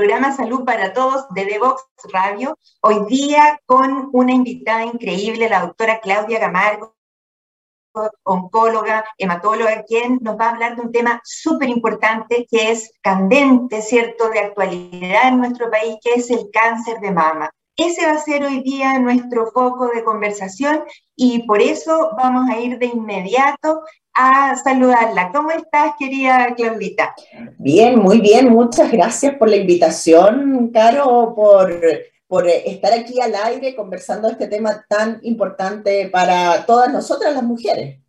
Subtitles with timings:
[0.00, 2.56] programa Salud para Todos de Devox Radio.
[2.80, 6.96] Hoy día con una invitada increíble, la doctora Claudia Gamargo,
[8.22, 13.82] oncóloga, hematóloga, quien nos va a hablar de un tema súper importante que es candente,
[13.82, 17.50] ¿cierto?, de actualidad en nuestro país, que es el cáncer de mama.
[17.76, 20.82] Ese va a ser hoy día nuestro foco de conversación
[21.16, 23.82] y por eso vamos a ir de inmediato
[24.14, 25.30] a saludarla.
[25.32, 27.14] ¿Cómo estás, querida Claudita?
[27.58, 28.50] Bien, muy bien.
[28.50, 31.80] Muchas gracias por la invitación, Caro, por,
[32.26, 38.00] por estar aquí al aire conversando este tema tan importante para todas nosotras las mujeres.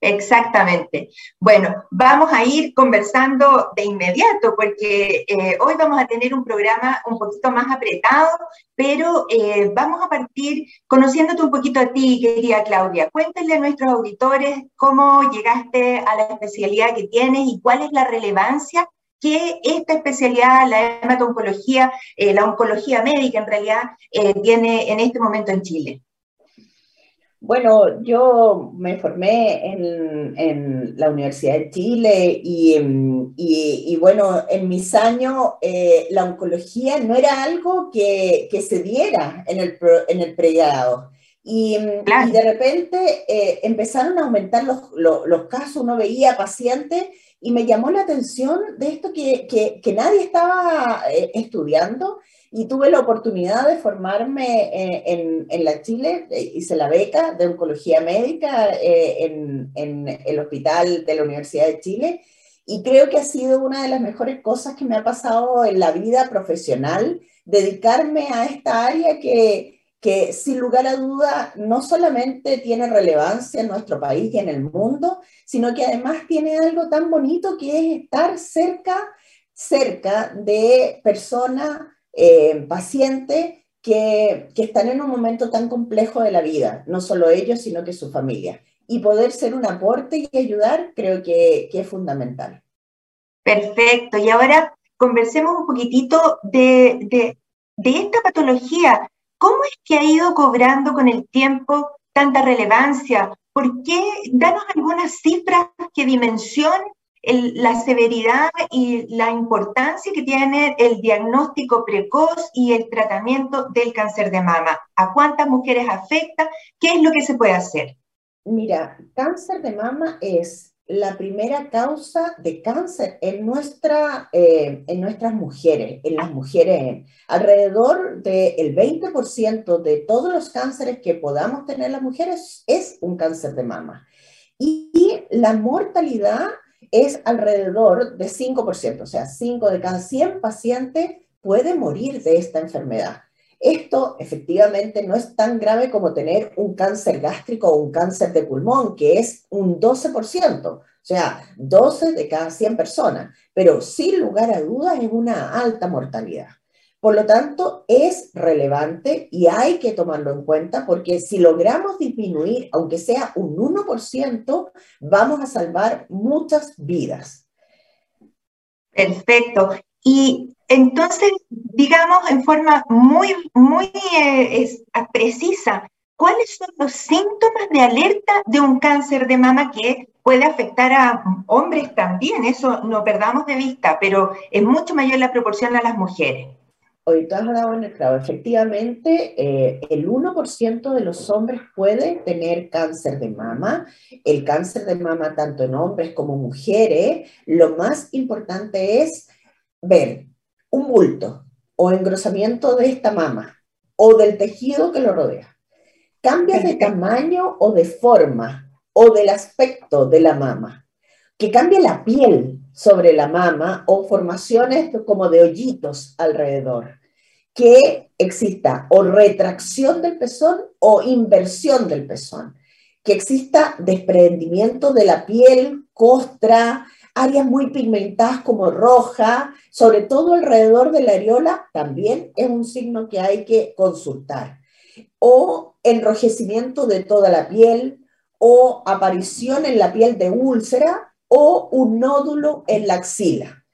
[0.00, 1.08] Exactamente.
[1.40, 7.00] Bueno, vamos a ir conversando de inmediato porque eh, hoy vamos a tener un programa
[7.06, 8.28] un poquito más apretado,
[8.74, 13.08] pero eh, vamos a partir conociéndote un poquito a ti, querida Claudia.
[13.10, 18.04] Cuéntale a nuestros auditores cómo llegaste a la especialidad que tienes y cuál es la
[18.04, 18.86] relevancia
[19.18, 23.82] que esta especialidad, la hematoncología, eh, la oncología médica en realidad,
[24.42, 26.02] tiene en este momento en Chile.
[27.46, 36.08] Bueno, yo me formé en, la Universidad de Chile y, bueno, en mis años eh,
[36.10, 41.12] la oncología no era algo que, se diera en el, en el pregrado.
[41.44, 47.04] Y, de repente eh, empezaron a aumentar los, casos, uno veía pacientes
[47.40, 52.18] y me llamó la atención de esto que, nadie estaba eh, estudiando
[52.56, 57.48] y tuve la oportunidad de formarme eh, en, la Chile, eh, hice la beca de
[57.48, 62.22] oncología médica eh, en, en, el hospital de la Universidad de Chile
[62.64, 65.78] y creo que ha sido una de las mejores cosas que me ha pasado en
[65.78, 72.56] la vida profesional, dedicarme a esta área que, que sin lugar a duda no solamente
[72.56, 77.10] tiene relevancia en nuestro país y en el mundo, sino que además tiene algo tan
[77.10, 78.96] bonito que es estar cerca,
[79.52, 81.80] cerca de personas
[82.16, 87.28] eh, pacientes que, que, están en un momento tan complejo de la vida, no solo
[87.28, 88.62] ellos, sino que su familia.
[88.88, 92.62] Y poder ser un aporte y ayudar creo que, que es fundamental.
[93.42, 94.16] Perfecto.
[94.16, 97.38] Y ahora conversemos un poquitito de, de,
[97.76, 99.10] de esta patología.
[99.38, 103.30] ¿Cómo es que ha ido cobrando con el tiempo tanta relevancia?
[103.52, 104.02] ¿Por qué?
[104.32, 106.88] Danos algunas cifras que dimensionen
[107.26, 114.30] la severidad y la importancia que tiene el diagnóstico precoz y el tratamiento del cáncer
[114.30, 114.78] de mama.
[114.94, 116.48] ¿A cuántas mujeres afecta?
[116.78, 117.96] ¿Qué es lo que se puede hacer?
[118.44, 125.34] Mira, cáncer de mama es la primera causa de cáncer en, nuestra, eh, en nuestras
[125.34, 127.10] mujeres, en las mujeres.
[127.26, 133.54] Alrededor del 20% de todos los cánceres que podamos tener las mujeres es un cáncer
[133.56, 134.06] de mama.
[134.58, 136.48] y la mortalidad
[136.90, 142.58] es alrededor de 5%, o sea, 5 de cada 100 pacientes puede morir de esta
[142.58, 143.22] enfermedad.
[143.58, 148.42] Esto efectivamente no es tan grave como tener un cáncer gástrico o un cáncer de
[148.42, 154.50] pulmón, que es un 12%, o sea, 12 de cada 100 personas, pero sin lugar
[154.50, 156.48] a dudas es una alta mortalidad.
[157.06, 162.68] Por lo tanto, es relevante y hay que tomarlo en cuenta porque si logramos disminuir,
[162.72, 167.46] aunque sea un 1%, vamos a salvar muchas vidas.
[168.90, 169.70] Perfecto.
[170.02, 174.68] Y entonces, digamos en forma muy, muy eh,
[175.12, 175.86] precisa,
[176.16, 181.22] ¿cuáles son los síntomas de alerta de un cáncer de mama que puede afectar a
[181.46, 182.44] hombres también?
[182.44, 186.48] Eso no perdamos de vista, pero es mucho mayor la proporción a las mujeres.
[187.08, 188.16] Hoy tú has dado en el clavo.
[188.16, 193.86] Efectivamente, eh, el 1% de los hombres puede tener cáncer de mama.
[194.24, 199.28] El cáncer de mama, tanto en hombres como mujeres, lo más importante es
[199.80, 200.26] ver
[200.68, 201.44] un bulto
[201.76, 203.56] o engrosamiento de esta mama
[203.94, 205.56] o del tejido que lo rodea.
[206.20, 210.85] Cambia de tamaño o de forma o del aspecto de la mama.
[211.38, 217.00] Que cambie la piel, sobre la mama o formaciones como de hoyitos alrededor.
[217.54, 222.54] Que exista o retracción del pezón o inversión del pezón.
[223.02, 230.92] Que exista desprendimiento de la piel, costra, áreas muy pigmentadas como roja, sobre todo alrededor
[230.92, 234.58] de la areola, también es un signo que hay que consultar.
[235.18, 238.04] O enrojecimiento de toda la piel,
[238.38, 243.64] o aparición en la piel de úlcera, o un nódulo en la axila.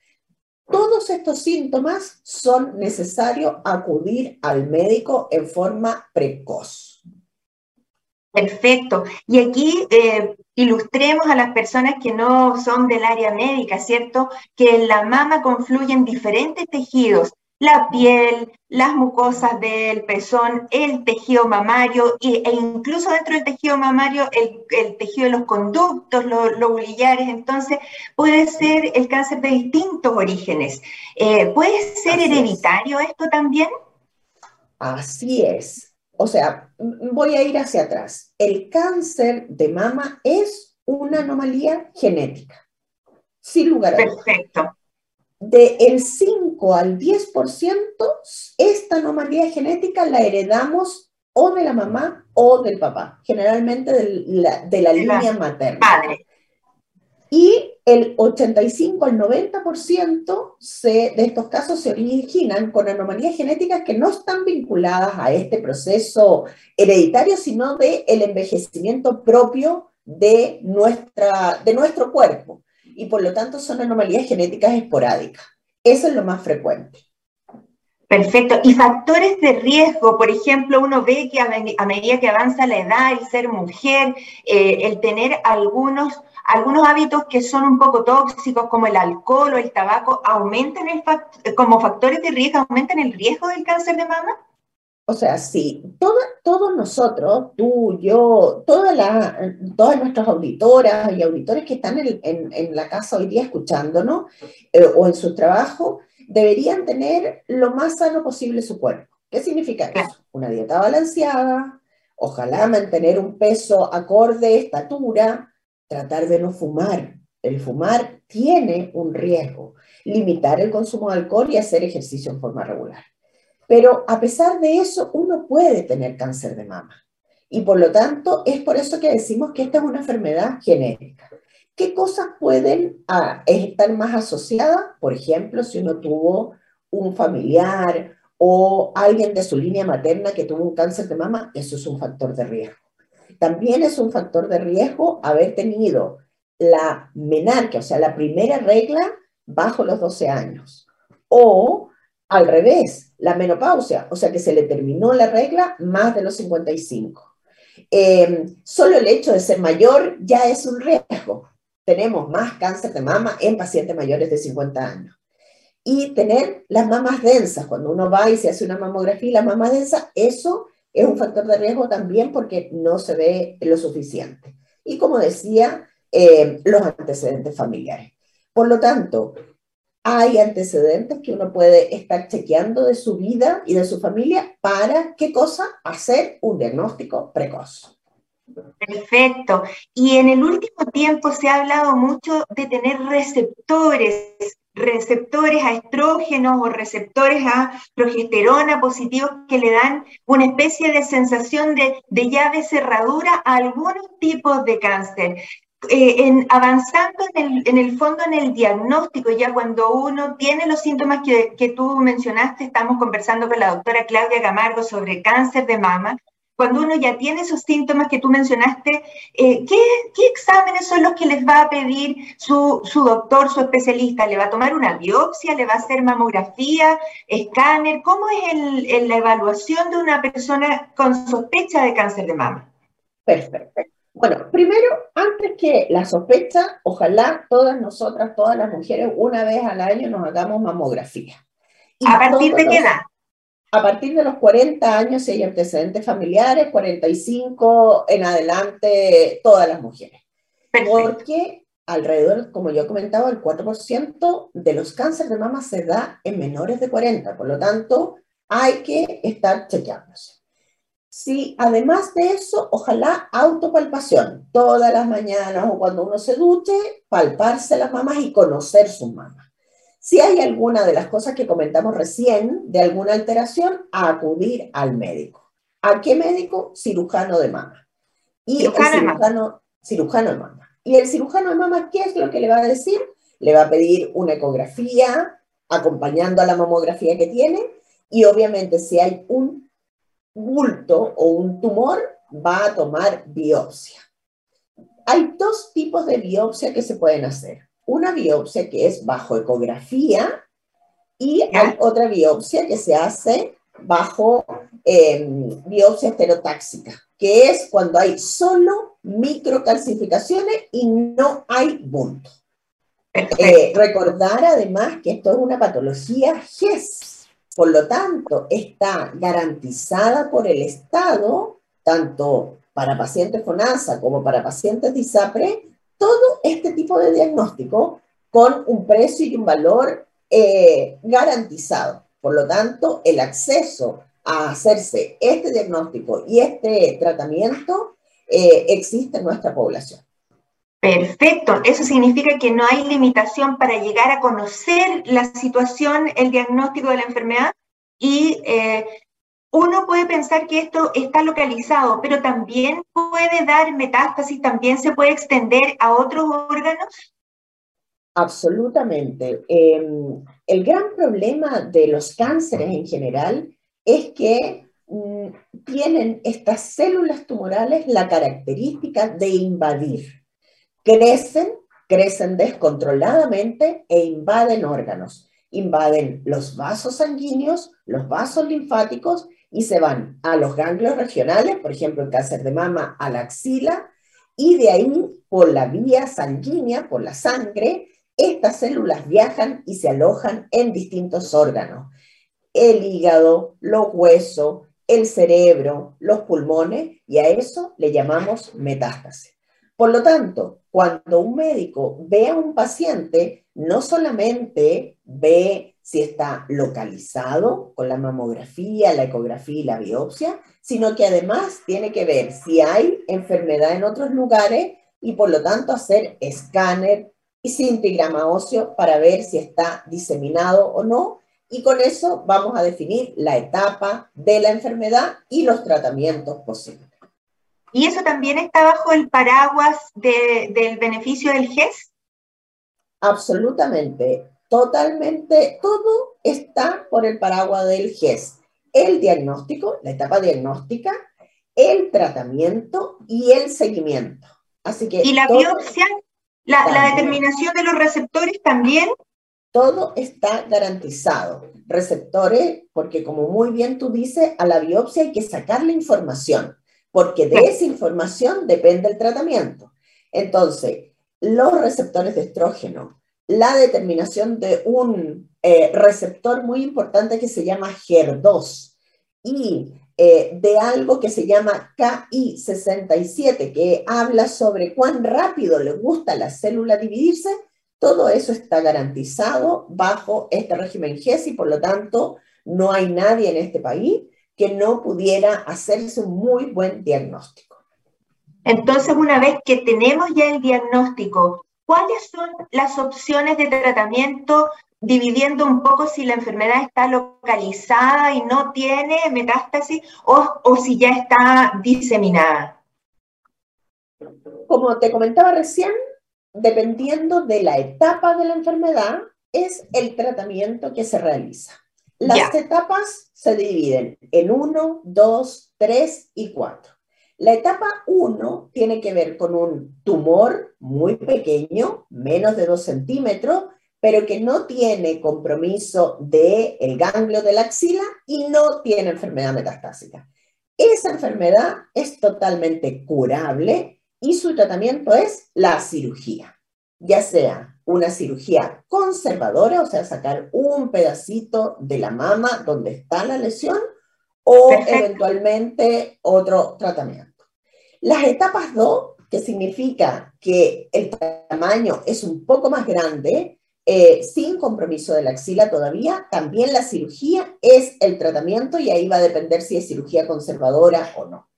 [0.71, 7.03] Todos estos síntomas son necesarios acudir al médico en forma precoz.
[8.33, 9.05] Perfecto.
[9.27, 14.31] Y aquí, eh, ilustremos a las personas que no son del área médica, ¿cierto?
[14.57, 17.33] Que en la mama confluyen diferentes tejidos,
[17.63, 24.29] la piel, las mucosas del pezón, el tejido mamario e incluso dentro del tejido mamario
[24.33, 27.29] el, tejido de los conductos, los lobulillares.
[27.29, 27.79] Entonces
[28.17, 30.83] puede ser el cáncer de distintos orígenes.
[31.15, 33.69] Eh, ¿Puede ser hereditario esto también?
[34.81, 35.95] Así es.
[36.17, 38.35] O sea, voy a ir hacia atrás.
[38.39, 42.61] El cáncer de mama es una anomalía genética,
[43.41, 44.17] sin lugar a dudas.
[44.25, 44.77] Perfecto
[45.43, 47.75] de el 5 al 10%,
[48.59, 54.67] esta anomalía genética la heredamos o de la mamá o del papá, generalmente de la,
[54.67, 55.81] de la línea materna.
[55.81, 56.27] Padre.
[57.29, 64.11] Y el 85 al 90% de estos casos se originan con anomalías genéticas que no
[64.11, 66.45] están vinculadas a este proceso
[66.77, 72.63] hereditario, sino de el envejecimiento propio de, nuestra, de nuestro cuerpo
[72.97, 75.45] y por lo tanto son anomalías genéticas esporádicas.
[75.85, 76.99] Eso es lo más frecuente.
[78.13, 78.61] Perfecto.
[78.63, 83.13] Y factores de riesgo, por ejemplo, uno ve que a, medida que avanza la edad,
[83.13, 88.87] el ser mujer, eh, el tener algunos, algunos hábitos que son un poco tóxicos, como
[88.87, 91.03] el alcohol o el tabaco, aumentan el
[91.55, 94.37] como factores de riesgo, aumentan el riesgo del cáncer de mama.
[95.13, 95.85] O sea, sí,
[96.43, 98.97] todos nosotros, tú, yo, todas
[99.77, 104.33] todas nuestras auditoras y auditores que están en, la casa hoy día escuchándonos
[104.73, 109.15] eh, o en su trabajo, deberían tener lo más sano posible su cuerpo.
[109.29, 110.25] ¿Qué significa eso?
[110.33, 111.79] Una dieta balanceada,
[112.17, 115.53] ojalá mantener un peso acorde, estatura,
[115.89, 117.19] tratar de no fumar.
[117.43, 119.75] El fumar tiene un riesgo,
[120.07, 123.12] limitar el consumo de alcohol y hacer ejercicio en forma regular.
[123.73, 126.95] Pero a pesar de eso, uno puede tener cáncer de mama.
[127.49, 131.31] Y por lo tanto, es por eso que decimos que esta es una enfermedad genética.
[131.75, 134.79] ¿Qué cosas pueden ah, estar más asociadas?
[135.01, 136.55] Por ejemplo, si uno tuvo
[136.91, 141.77] un familiar o alguien de su línea materna que tuvo un cáncer de mama, eso
[141.77, 142.77] es un factor de riesgo.
[143.39, 146.19] También es un factor de riesgo haber tenido
[146.59, 149.01] la menarquia, o sea, la primera regla
[149.47, 150.87] bajo los 12 años,
[151.29, 151.89] o
[152.33, 156.37] al revés, la menopausia, o sea que se le terminó la regla más de los
[156.37, 157.37] 55.
[157.91, 161.51] Eh, solo el hecho de ser mayor ya es un riesgo.
[161.85, 165.17] Tenemos más cáncer de mama en pacientes mayores de 50 años.
[165.85, 169.43] Y tener las mamas densas, cuando uno va y se hace una mamografía y la
[169.43, 174.57] mama densa, eso es un factor de riesgo también porque no se ve lo suficiente.
[174.85, 178.13] Y como decía, eh, los antecedentes familiares.
[178.53, 179.35] Por lo tanto,
[180.05, 185.15] hay antecedentes que uno puede estar chequeando de su vida y de su familia para,
[185.17, 185.65] ¿qué cosa?
[185.85, 187.99] Hacer un diagnóstico precoz.
[188.79, 189.63] Perfecto.
[189.95, 194.35] Y en el último tiempo se ha hablado mucho de tener receptores,
[194.75, 201.75] receptores a estrógenos o receptores a progesterona positivos que le dan una especie de sensación
[201.75, 205.37] de, de llave cerradura a algunos tipos de cáncer.
[205.89, 211.23] Eh, avanzando en el, el, fondo en el diagnóstico, ya cuando uno tiene los síntomas
[211.25, 216.17] que, tú mencionaste, estamos conversando con la doctora Claudia Camargo sobre cáncer de mama,
[216.55, 219.03] cuando uno ya tiene esos síntomas que tú mencionaste,
[219.35, 219.83] eh, ¿qué,
[220.15, 224.29] ¿qué, exámenes son los que les va a pedir su, doctor, su especialista?
[224.29, 225.57] ¿Le va a tomar una biopsia?
[225.57, 227.01] ¿Le va a hacer mamografía?
[227.27, 228.03] ¿Escáner?
[228.03, 228.53] ¿Cómo es
[228.93, 232.73] el, la evaluación de una persona con sospecha de cáncer de mama?
[233.25, 233.92] Perfecto.
[234.23, 239.81] Bueno, primero, antes que la sospecha, ojalá todas nosotras, todas las mujeres, una vez al
[239.81, 241.35] año nos hagamos mamografía.
[242.07, 243.01] ¿A partir de qué edad?
[243.73, 249.83] A partir de los 40 años, si hay antecedentes familiares, 45 en adelante, todas las
[249.83, 250.23] mujeres.
[250.89, 256.39] Porque alrededor, como yo comentaba, el 4% de los cánceres de mama se da en
[256.39, 257.37] menores de 40.
[257.37, 260.42] Por lo tanto, hay que estar chequeándose.
[261.15, 266.73] Sí, además de eso, ojalá autopalpación, todas las mañanas o cuando uno se duche,
[267.11, 269.53] palparse las mamas y conocer sus mamas.
[269.99, 274.97] Si hay alguna de las cosas que comentamos recién, de alguna alteración, a acudir al
[274.97, 275.53] médico.
[275.83, 276.73] ¿A qué médico?
[276.75, 277.87] Cirujano de mama.
[278.47, 280.71] Y cirujano, el cirujano, cirujano de mama.
[280.83, 282.99] ¿Y el cirujano de mama qué es lo que le va a decir?
[283.39, 287.61] Le va a pedir una ecografía acompañando a la mamografía que tiene
[288.09, 289.62] y obviamente si hay un
[290.35, 292.01] bulto o un tumor,
[292.35, 294.01] va a tomar biopsia.
[295.07, 297.69] Hay dos tipos de biopsia que se pueden hacer.
[297.87, 300.45] Una biopsia que es bajo ecografía
[301.19, 304.45] y hay otra biopsia que se hace bajo
[304.85, 312.31] em, biopsia esterotáxica, que es cuando hay solo microcalcificaciones y no hay bulto.
[313.15, 317.12] Eh, recordar además que esto es una patología GES,
[317.55, 324.43] por lo tanto está garantizada por el Estado, tanto para pacientes con ASA como para
[324.43, 325.69] pacientes de ISAPRE,
[325.99, 332.05] todo este tipo de diagnóstico con un precio y un valor eh, garantizado.
[332.21, 339.25] Por lo tanto, el acceso a hacerse este diagnóstico y este tratamiento eh, existe en
[339.25, 340.01] nuestra población.
[340.83, 346.89] Perfecto, eso significa que no hay limitación para llegar a conocer la situación, el diagnóstico
[346.89, 347.53] de la enfermedad
[348.01, 348.85] y eh,
[349.53, 355.13] uno puede pensar que esto está localizado, pero también puede dar metástasis, también se puede
[355.13, 357.15] extender a otros órganos.
[358.17, 359.45] Absolutamente.
[359.47, 365.29] Em, el gran problema de los cánceres en general es que mm,
[365.65, 370.22] tienen estas células tumorales la característica de invadir
[370.83, 371.53] crecen,
[371.89, 375.31] crecen descontroladamente e invaden órganos.
[375.51, 381.73] Invaden los vasos sanguíneos, los vasos linfáticos y se van a los ganglios regionales, por
[381.73, 383.91] ejemplo, el cáncer de mama a la axila,
[384.35, 389.91] y de ahí, por la vía sanguínea, por la sangre, estas células viajan y se
[389.91, 391.93] alojan en distintos órganos.
[392.55, 399.33] El hígado, los huesos, el cerebro, los pulmones, y a eso le llamamos metástasis.
[399.83, 406.47] Por lo tanto, cuando un médico ve a un paciente, no solamente ve si está
[406.49, 412.31] localizado con la mamografía, la ecografía y la biopsia, sino que además tiene que ver
[412.31, 417.13] si hay enfermedad en otros lugares y por lo tanto hacer escáner
[417.43, 421.19] y cintigrama óseo para ver si está diseminado o no.
[421.49, 426.92] Y con eso vamos a definir la etapa de la enfermedad y los tratamientos posibles.
[427.73, 431.93] ¿Y eso también está bajo el paraguas del beneficio del GES?
[433.01, 438.39] Absolutamente, totalmente, todo está por el paraguas del GES.
[438.73, 440.93] El diagnóstico, la etapa diagnóstica,
[441.55, 444.27] el tratamiento y el seguimiento.
[444.65, 445.87] Así que ¿Y la biopsia?
[446.45, 448.89] La, la determinación de los receptores también?
[449.51, 451.51] Todo está garantizado.
[451.67, 456.57] Receptores, porque como muy bien tú dices, a la biopsia hay que sacar la información
[456.93, 459.73] porque de esa información depende el tratamiento.
[460.13, 467.45] Entonces, los receptores de estrógeno, la determinación de un eh, receptor muy importante que se
[467.45, 468.75] llama HER2
[469.25, 476.13] y eh, de algo que se llama KI67, que habla sobre cuán rápido le gusta
[476.13, 477.31] a la célula dividirse,
[477.79, 483.31] todo eso está garantizado bajo este régimen GES y por lo tanto no hay nadie
[483.31, 484.03] en este país
[484.37, 487.57] que no pudiera hacerse un muy buen diagnóstico.
[488.45, 495.47] Entonces, una vez que tenemos ya el diagnóstico, ¿cuáles son las opciones de tratamiento dividiendo
[495.47, 500.91] un poco si la enfermedad está localizada y no tiene metástasis o, o si ya
[500.91, 502.61] está diseminada?
[504.49, 505.71] Como te comentaba recién,
[506.33, 511.62] dependiendo de la etapa de la enfermedad, es el tratamiento que se realiza.
[512.07, 516.73] Las etapas se dividen en 1, 2, 3 y 4.
[517.19, 523.45] La etapa 1 tiene que ver con un tumor muy pequeño, menos de 2 centímetros,
[523.79, 529.33] pero que no tiene compromiso del el ganglio de la axila y no tiene enfermedad
[529.33, 530.09] metastásica.
[530.57, 536.35] Esa enfermedad es totalmente curable y su tratamiento es la cirugía,
[536.81, 543.05] ya sea una cirugía conservadora, o sea, sacar un pedacito de la mama donde está
[543.05, 543.59] la lesión
[544.25, 547.25] o eventualmente otro tratamiento.
[547.81, 550.91] Las etapas 2, que significa que el
[551.29, 556.63] tamaño es un poco más grande, eh, sin compromiso de la axila todavía, también la
[556.63, 561.29] cirugía es el tratamiento y ahí va a depender si es cirugía conservadora o no.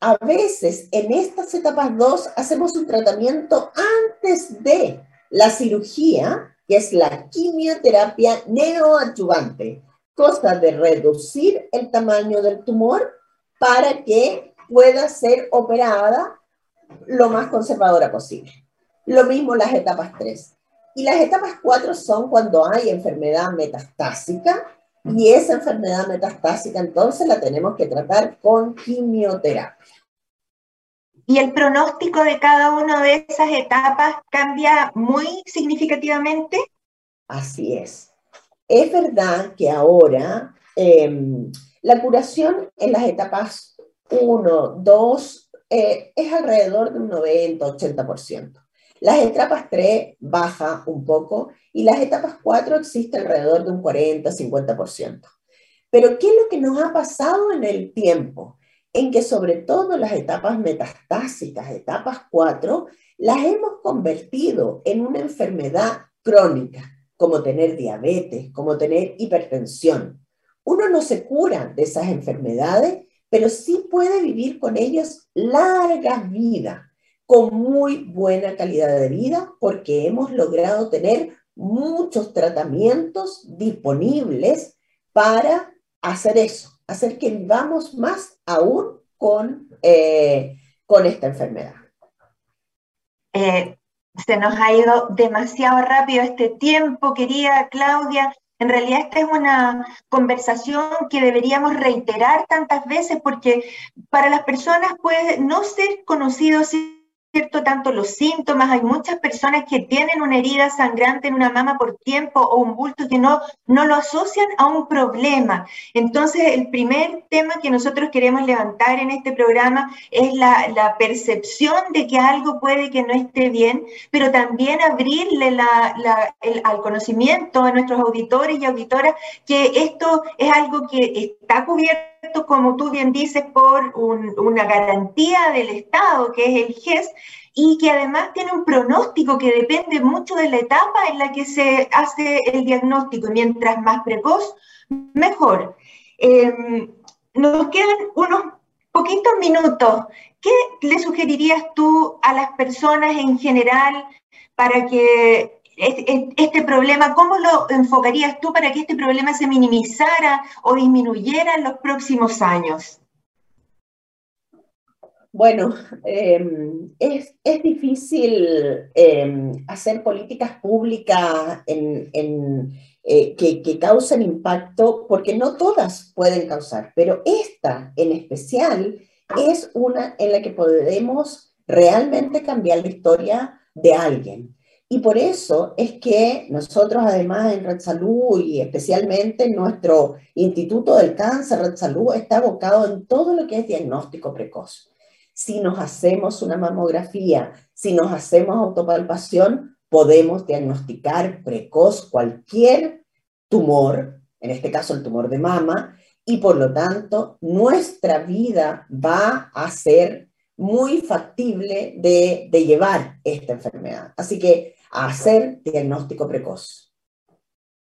[0.00, 5.00] A veces en estas etapas 2 hacemos un tratamiento antes de
[5.30, 9.82] la cirugía, que es la quimioterapia neoadyuvante,
[10.14, 13.10] cosa de reducir el tamaño del tumor
[13.58, 16.38] para que pueda ser operada
[17.06, 18.52] lo más conservadora posible.
[19.06, 20.56] Lo mismo las etapas 3.
[20.96, 24.66] Y las etapas 4 son cuando hay enfermedad metastásica
[25.04, 29.76] y esa enfermedad metastásica entonces la tenemos que tratar con quimioterapia.
[31.30, 36.58] Y el pronóstico de cada una de esas etapas cambia muy significativamente.
[37.28, 38.12] Así es.
[38.66, 43.76] Es verdad que ahora em, La curación en las etapas
[44.10, 48.60] 1, 2 eh, es alrededor de un 90-80%.
[48.98, 55.28] Las etapas 3 baja un poco y las etapas 4 existe alrededor de un 40-50%.
[55.90, 58.58] Pero ¿qué es lo que nos ha pasado en el tiempo?
[58.92, 62.86] En que sobre todo las etapas metastásicas, etapas 4,
[63.18, 66.82] las hemos convertido en una enfermedad crónica,
[67.16, 70.24] como tener diabetes, como tener hipertensión.
[70.64, 76.80] Uno no se cura de esas enfermedades, pero sí puede vivir con ellos largas vidas,
[77.26, 84.78] con muy buena calidad de vida, porque hemos logrado tener muchos tratamientos disponibles
[85.12, 90.56] para hacer eso, hacer que vivamos más aún con, eh,
[90.86, 91.74] con esta enfermedad.
[93.32, 93.76] Eh,
[94.26, 98.34] se nos ha ido demasiado rápido este tiempo, querida Claudia.
[98.58, 103.64] En realidad esta es una conversación que deberíamos reiterar tantas veces porque
[104.10, 106.60] para las personas puede no ser conocido
[107.32, 111.78] cierto tanto los síntomas, hay muchas personas que tienen una herida sangrante en una mama
[111.78, 115.66] por tiempo o un bulto que no, no lo asocian a un problema.
[115.94, 122.06] Entonces, el primer tema que nosotros queremos levantar en este programa es la, percepción de
[122.06, 127.70] que algo puede que no esté bien, pero también abrirle la, el, al conocimiento a
[127.70, 129.14] nuestros auditores y auditoras
[129.46, 135.50] que esto es algo que está cubierto, como tú bien dices, por un, una garantía
[135.52, 137.10] del Estado, que es el GES,
[137.54, 141.44] y que además tiene un pronóstico que depende mucho de la etapa en la que
[141.44, 143.28] se hace el diagnóstico.
[143.30, 144.54] Mientras más precoz,
[145.14, 145.76] mejor.
[146.18, 146.88] Eh,
[147.34, 148.44] nos quedan unos
[148.92, 150.04] poquitos minutos.
[150.40, 150.50] ¿Qué
[150.82, 154.04] le sugerirías tú a las personas en general
[154.54, 160.74] para que este problema, ¿cómo lo enfocarías tú para que este problema se minimizara o
[160.74, 163.00] disminuyera en los próximos años?
[165.32, 166.44] Bueno, eh,
[166.98, 168.46] es, difícil
[168.94, 172.72] eh, hacer políticas públicas en,
[173.04, 178.98] eh, que, que, causen impacto, porque no todas pueden causar, pero esta en especial
[179.38, 184.56] es una en la que podemos realmente cambiar la historia de alguien.
[184.92, 191.14] Y por eso es que nosotros además en Red Salud y especialmente nuestro Instituto del
[191.14, 194.90] Cáncer, Red Salud, está abocado en todo lo que es diagnóstico precoz.
[195.32, 203.04] Si nos hacemos una mamografía, si nos hacemos autopalpación, podemos diagnosticar precoz cualquier
[203.48, 209.52] tumor, en este caso el tumor de mama, y por lo tanto nuestra vida va
[209.54, 214.12] a ser muy factible de, de llevar esta enfermedad.
[214.16, 216.92] Así que hacer diagnóstico precoz.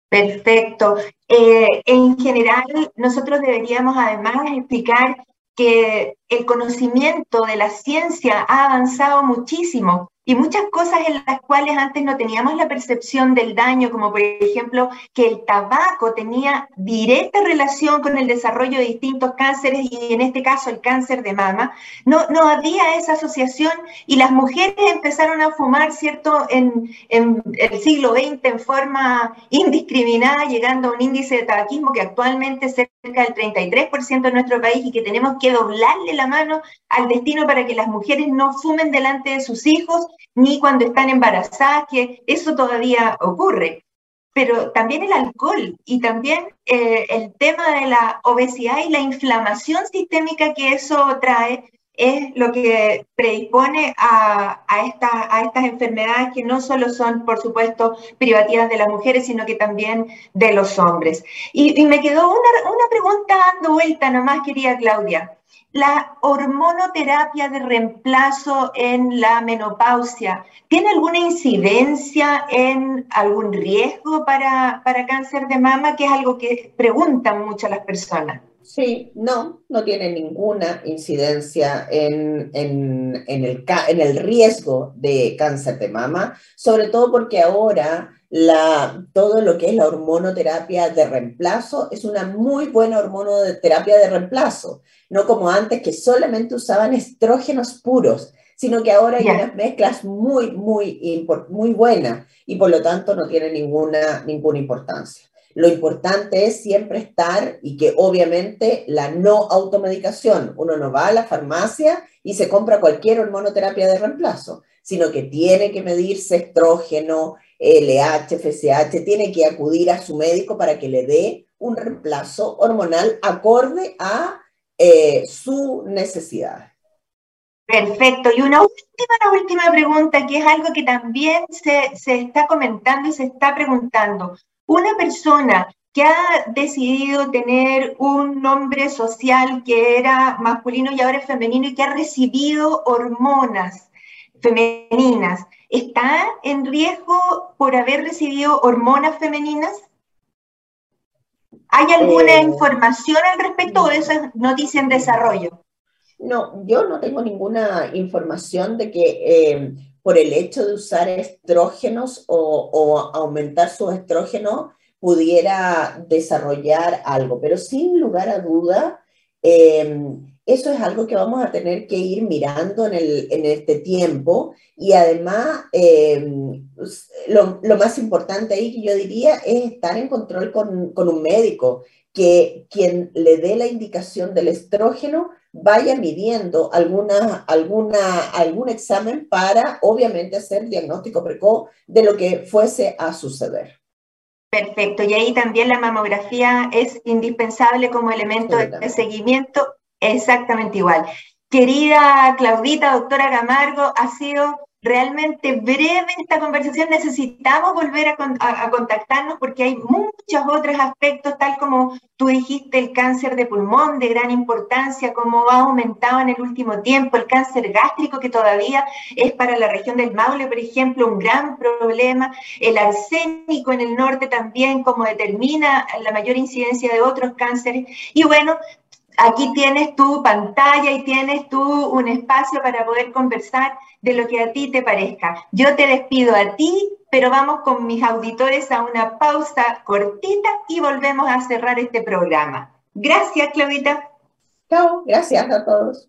[0.09, 0.97] Perfecto.
[1.29, 2.65] Eh, en general,
[2.95, 5.25] nosotros deberíamos además explicar
[5.57, 11.79] que el conocimiento de la ciencia ha avanzado muchísimo y muchas cosas en las cuales
[11.79, 17.41] antes no teníamos la percepción del daño, como por ejemplo que el tabaco tenía directa
[17.43, 21.73] relación con el desarrollo de distintos cánceres y en este caso el cáncer de mama,
[22.05, 23.71] no, no había esa asociación
[24.07, 30.47] y las mujeres empezaron a fumar, ¿cierto?, en, en el siglo XX en forma indiscriminada,
[30.47, 34.85] llegando a un índice de tabaquismo que actualmente es cerca del 33% en nuestro país
[34.85, 38.91] y que tenemos que doblarle la mano al destino para que las mujeres no fumen
[38.91, 43.85] delante de sus hijos ni cuando están embarazadas, que eso todavía ocurre.
[44.33, 49.87] Pero también el alcohol y también eh, el tema de la obesidad y la inflamación
[49.91, 57.25] sistémica que eso trae es lo que predispone a, estas enfermedades que no solo son,
[57.25, 61.25] por supuesto, privativas de las mujeres, sino que también de los hombres.
[61.55, 65.37] Y, y me quedó una, una pregunta dando vuelta nomás, querida Claudia
[65.73, 75.07] la hormonoterapia de reemplazo en la menopausia, ¿tiene alguna incidencia en algún riesgo para, para
[75.07, 75.97] cáncer de mama?
[75.97, 78.41] Que es algo que preguntan muchas las personas.
[78.63, 85.79] Sí, no, no tiene ninguna incidencia en, en, en, el, en el riesgo de cáncer
[85.79, 91.89] de mama, sobre todo porque ahora la, todo lo que es la hormonoterapia de reemplazo
[91.91, 98.33] es una muy buena hormonoterapia de reemplazo, no como antes que solamente usaban estrógenos puros,
[98.57, 103.29] sino que ahora hay unas mezclas muy, muy, muy buenas y por lo tanto no
[103.29, 105.29] tiene ninguna, ninguna importancia.
[105.55, 111.13] Lo importante es siempre estar y que obviamente la no automedicación, uno no va a
[111.13, 117.37] la farmacia y se compra cualquier hormonoterapia de reemplazo, sino que tiene que medirse estrógeno,
[117.59, 123.19] LH, FSH, tiene que acudir a su médico para que le dé un reemplazo hormonal
[123.23, 124.41] acorde a
[124.79, 126.73] eh, su necesidad.
[127.67, 128.31] Perfecto.
[128.37, 133.13] Y una última, última pregunta, que es algo que también se, se está comentando y
[133.13, 134.37] se está preguntando.
[134.67, 141.27] Una persona que ha decidido tener un nombre social que era masculino y ahora es
[141.27, 143.91] femenino y que ha recibido hormonas
[144.41, 149.73] femeninas, ¿está en riesgo por haber recibido hormonas femeninas?
[151.69, 155.65] ¿Hay alguna eh, información al respecto o eso es noticia en desarrollo?
[156.19, 162.25] No, yo no tengo ninguna información de que eh, por el hecho de usar estrógenos
[162.29, 169.05] o, o aumentar sus estrógenos pudiera desarrollar algo, pero sin lugar a duda,
[169.43, 173.81] em, eso es algo que vamos a tener que ir mirando en, el, en este
[173.81, 174.55] tiempo.
[174.77, 176.69] Y además em,
[177.27, 181.21] lo, lo, más importante ahí que yo diría es estar en control con, con un
[181.21, 189.29] médico, que quien le dé la indicación del estrógeno vaya midiendo alguna, alguna, algún examen
[189.29, 193.81] para obviamente hacer diagnóstico precoz de lo que fuese a suceder.
[194.51, 199.75] Perfecto, y ahí también la mamografía es indispensable como elemento de seguimiento,
[200.15, 201.07] exactamente igual.
[201.49, 206.89] Querida Claudita, doctora Gamargo, ha sido realmente breve esta conversación.
[206.91, 213.37] Necesitamos volver a, contactarnos porque hay muchos otros aspectos, tal como tú dijiste, el cáncer
[213.37, 218.21] de pulmón de gran importancia, como ha aumentado en el último tiempo, el cáncer gástrico
[218.21, 223.73] que todavía es para la región del Maule, por ejemplo, un gran problema, el arsénico
[223.73, 227.87] en el norte también, como determina la mayor incidencia de otros cánceres.
[228.15, 228.57] Y bueno,
[229.17, 234.43] aquí tienes tu pantalla y tienes tú un espacio para poder conversar de lo que
[234.43, 235.47] a ti te parezca.
[235.53, 240.81] Yo te despido a ti, pero vamos con mis auditores a una pausa cortita y
[240.81, 242.73] volvemos a cerrar este programa.
[242.95, 244.11] Gracias, Claudita.
[244.69, 246.09] Chao, gracias a todos.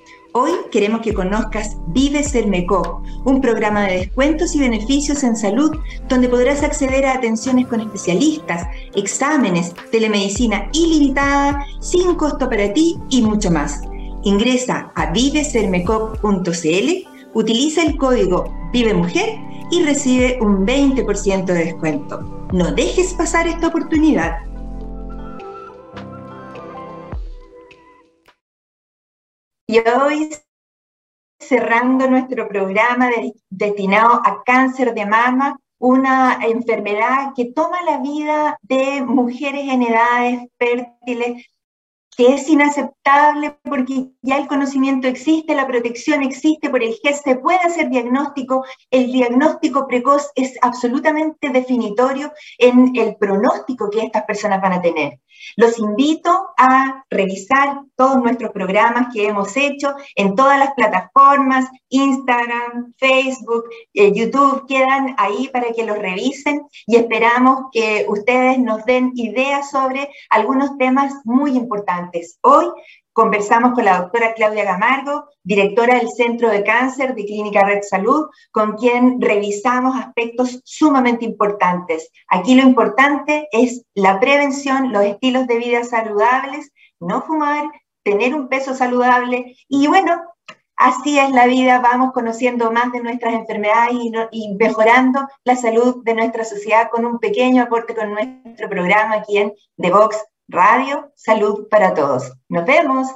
[0.33, 6.29] Hoy queremos que conozcas Vive Sermecop, un programa de descuentos y beneficios en salud donde
[6.29, 8.65] podrás acceder a atenciones con especialistas,
[8.95, 13.81] exámenes, telemedicina ilimitada, sin costo para ti y mucho más.
[14.23, 19.37] Ingresa a vivesermecop.cl, utiliza el código Vive Mujer
[19.69, 22.47] y recibe un 20% de descuento.
[22.53, 24.50] No dejes pasar esta oportunidad.
[29.71, 30.29] Y hoy,
[31.39, 33.09] cerrando nuestro programa
[33.49, 40.49] destinado a cáncer de mama, una enfermedad que toma la vida de mujeres en edades
[40.57, 41.45] fértiles,
[42.15, 47.35] que es inaceptable porque ya el conocimiento existe, la protección existe por el GES, se
[47.35, 54.61] puede hacer diagnóstico, el diagnóstico precoz es absolutamente definitorio en el pronóstico que estas personas
[54.61, 55.19] van a tener.
[55.55, 62.93] Los invito a revisar todos nuestros programas que hemos hecho en todas las plataformas, Instagram,
[62.97, 69.11] Facebook, eh, YouTube, quedan ahí para que los revisen y esperamos que ustedes nos den
[69.15, 72.00] ideas sobre algunos temas muy importantes.
[72.41, 72.65] Hoy
[73.13, 78.27] Conversamos con la doctora Claudia Gamargo, directora del Centro de Cáncer de Clínica Red Salud,
[78.51, 82.09] con quien revisamos aspectos sumamente importantes.
[82.29, 87.65] Aquí lo importante es la prevención, los estilos de vida saludables, no fumar,
[88.01, 90.21] tener un peso saludable y bueno,
[90.77, 93.93] así es la vida, vamos conociendo más de nuestras enfermedades
[94.31, 99.37] y, mejorando la salud de nuestra sociedad con un pequeño aporte con nuestro programa aquí
[99.37, 100.17] en The Box
[100.51, 102.33] Radio Salud para Todos.
[102.49, 103.07] Nos vemos.